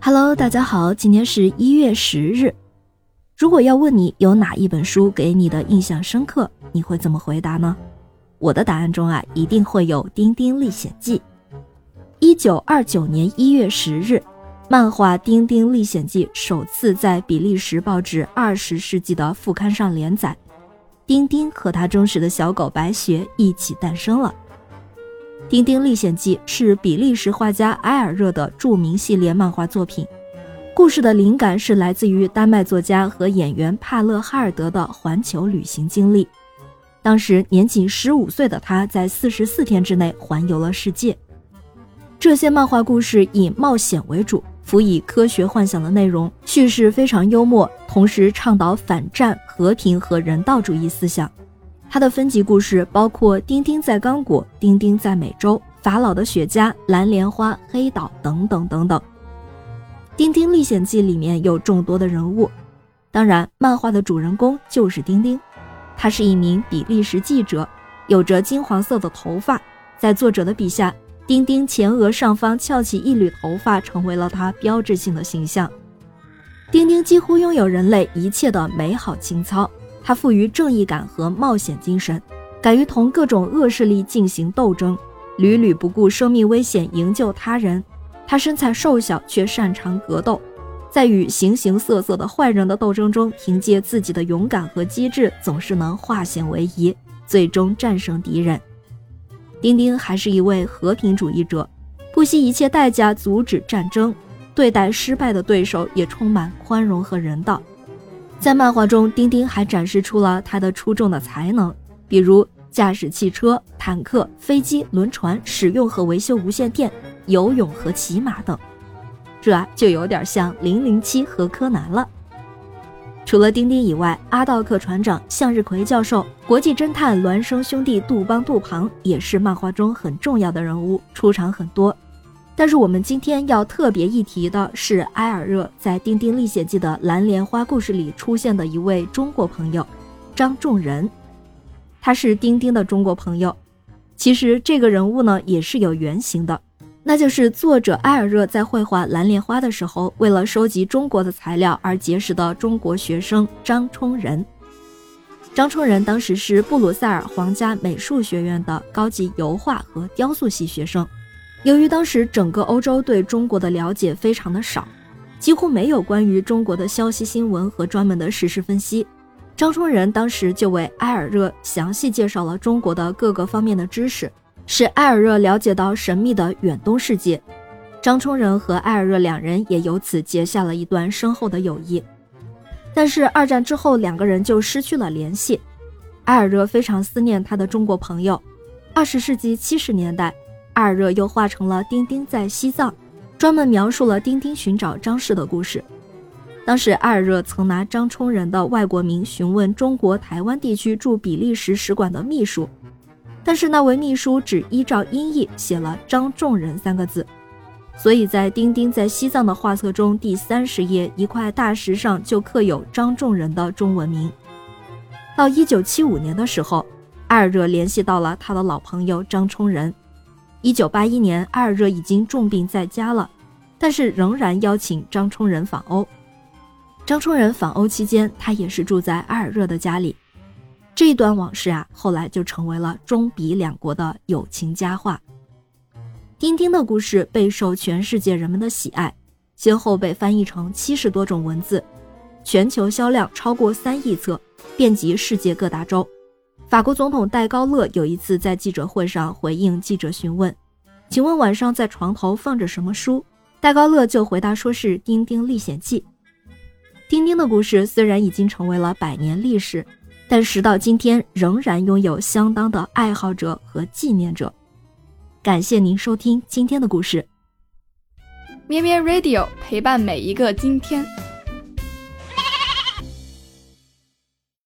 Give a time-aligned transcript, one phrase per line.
[0.00, 2.54] Hello，大家好，今天是一月十日。
[3.36, 7.76] 如果要问你有哪一本书给你的印象深刻，你会怎么回答呢？
[8.38, 11.18] 我的答案中啊，一定会有《丁丁历险记》。
[12.20, 14.22] 一九二九年一月十日，
[14.70, 20.34] 漫画《丁丁历险记》首次在比利时报纸《二十世纪》的副刊上连载，
[21.06, 24.32] 丁丁和他忠实的小狗白雪一起诞生了。
[25.46, 30.06] 《丁丁历险记》是比利时画家埃尔热的著名系列漫画作品，
[30.74, 36.28] 故事的灵感是来自于丹麦作家和演员帕勒哈尔德的环球旅行经历。
[37.00, 41.16] 当时年仅十五岁的他，在四十四天之内环游了世界。
[42.18, 51.30] 这些漫画故事以冒险为主，辅以科学幻想的内容，叙事非常幽默，同时倡导反战、和平和人道主义思想。
[51.90, 58.98] 它的分级故事包括《丁丁在刚果》《丁丁在美洲》《法老的雪茄》《蓝莲花》《黑岛》等等等等。
[60.16, 62.50] 《丁丁历险记》里面有众多的人物，
[63.10, 65.40] 当然，漫画的主人公就是丁丁。
[65.96, 67.66] 他是一名比利时记者，
[68.06, 69.60] 有着金黄色的头发，
[69.98, 70.94] 在作者的笔下。
[71.26, 75.70] 丁丁前额上方翘起一缕头发，成为了他标志性的形象。
[76.70, 79.70] 丁丁几乎拥有人类一切的美好情操，
[80.08, 82.22] 他富于正义感和冒险精神，
[82.62, 84.96] 敢于同各种恶势力进行斗争，
[85.36, 87.84] 屡屡不顾生命危险营救他人。
[88.26, 90.40] 他身材瘦小，却擅长格斗，
[90.90, 98.58] 在与形形色色的坏人的斗争中，凭借自己的勇敢和机智，总是能化险为夷，最终战胜敌人。
[99.60, 101.68] 丁丁还是一位和平主义者，
[102.14, 104.14] 不惜一切代价阻止战争，
[104.54, 107.62] 对待失败的对手也充满宽容和人道。
[108.40, 111.74] 在漫画中，丁丁还展示出了他的出众的才能，
[112.06, 116.90] 比如驾驶汽车、坦克、飞机、轮船，使用和维修无线电，
[117.26, 118.56] 游泳和骑马等。
[119.40, 122.08] 这啊就有点像零零七和柯南了。
[123.26, 131.94] 除了丁丁以外，阿道克船长、向日葵教授、国际侦探孪生兄弟杜邦、杜庞也是漫画中很重要的人物，出场很多。
[132.58, 139.86] 但是我们今天要特别一提的是埃尔热在《丁丁历险记》的蓝莲花故事里出现的一位中国朋友
[140.34, 141.08] 张仲仁，
[142.00, 143.56] 他是丁丁的中国朋友。
[144.16, 146.60] 其实这个人物呢也是有原型的。
[147.04, 154.44] 那就是作者埃尔热在绘画蓝莲花的时候，为了收集中国的材料而结识的中国学生张充仁。
[155.54, 161.06] 张充仁当时是布鲁塞尔皇家美术学院的高级油画和雕塑系学生。
[161.64, 164.86] 由于当时整个欧洲对中国的了解非常的少，
[165.38, 169.06] 几乎没有关于中国的消息新闻和专门的实时分析，
[169.56, 174.30] 张充仁当时就为埃尔热详细介绍了中国的各个方面的知识。
[174.66, 177.42] 使埃尔热了解到神秘的远东世界，
[178.02, 182.02] 张充仁和埃尔热两人也由此结下了一段深厚的友谊。
[182.94, 185.58] 但是二战之后，两个人就失去了联系。
[186.24, 188.40] 埃尔热非常思念他的中国朋友。
[188.92, 190.34] 二十世纪七十年代，
[190.78, 192.88] 埃尔热又画成了《丁丁在西藏》，
[193.36, 195.82] 专门描述了丁丁寻找张氏的故事。
[196.64, 202.68] 当时埃尔热曾拿张充仁的外国名询问中国台湾地区驻比利时使馆的秘书。
[203.42, 207.26] 但是那位秘书只依照音译写了“张仲仁”三个字，
[207.96, 214.30] 所以在丁丁在西藏的画册中第三十页一块大石上就刻有张仲仁的中文名。
[215.36, 216.86] 到一九七五年的时候，
[217.28, 219.92] 埃尔热联系到了他的老朋友张充仁。
[220.60, 223.30] 一九八一年，埃尔热已经重病在家了，
[223.78, 226.06] 但是仍然邀请张充仁访欧。
[227.06, 230.14] 张充仁访欧期间，他也是住在埃尔热的家里。
[230.94, 235.20] 这一段往事啊，后来就成为了中比两国的友情佳话。
[236.38, 239.14] 丁丁的故事备受全世界人们的喜爱，
[239.54, 241.82] 先后被翻译成七十多种文字，
[242.42, 244.40] 全球销量超过三亿册，
[244.76, 246.06] 遍及世界各大洲。
[246.68, 250.54] 法国总统戴高乐有一次在记者会上回应记者询问
[251.08, 253.24] ：“请问晚上在床头放着什么书？”
[253.58, 256.00] 戴高乐就回答说是《丁丁历险记》。
[257.08, 259.84] 丁丁的故事虽然已经成为了百年历史。
[260.30, 264.52] 但时到今天，仍然拥有相当的爱好者和纪念者。
[265.42, 267.26] 感谢您收听今天的故事，
[268.66, 271.02] 咩咩 Radio 陪伴每一个今天。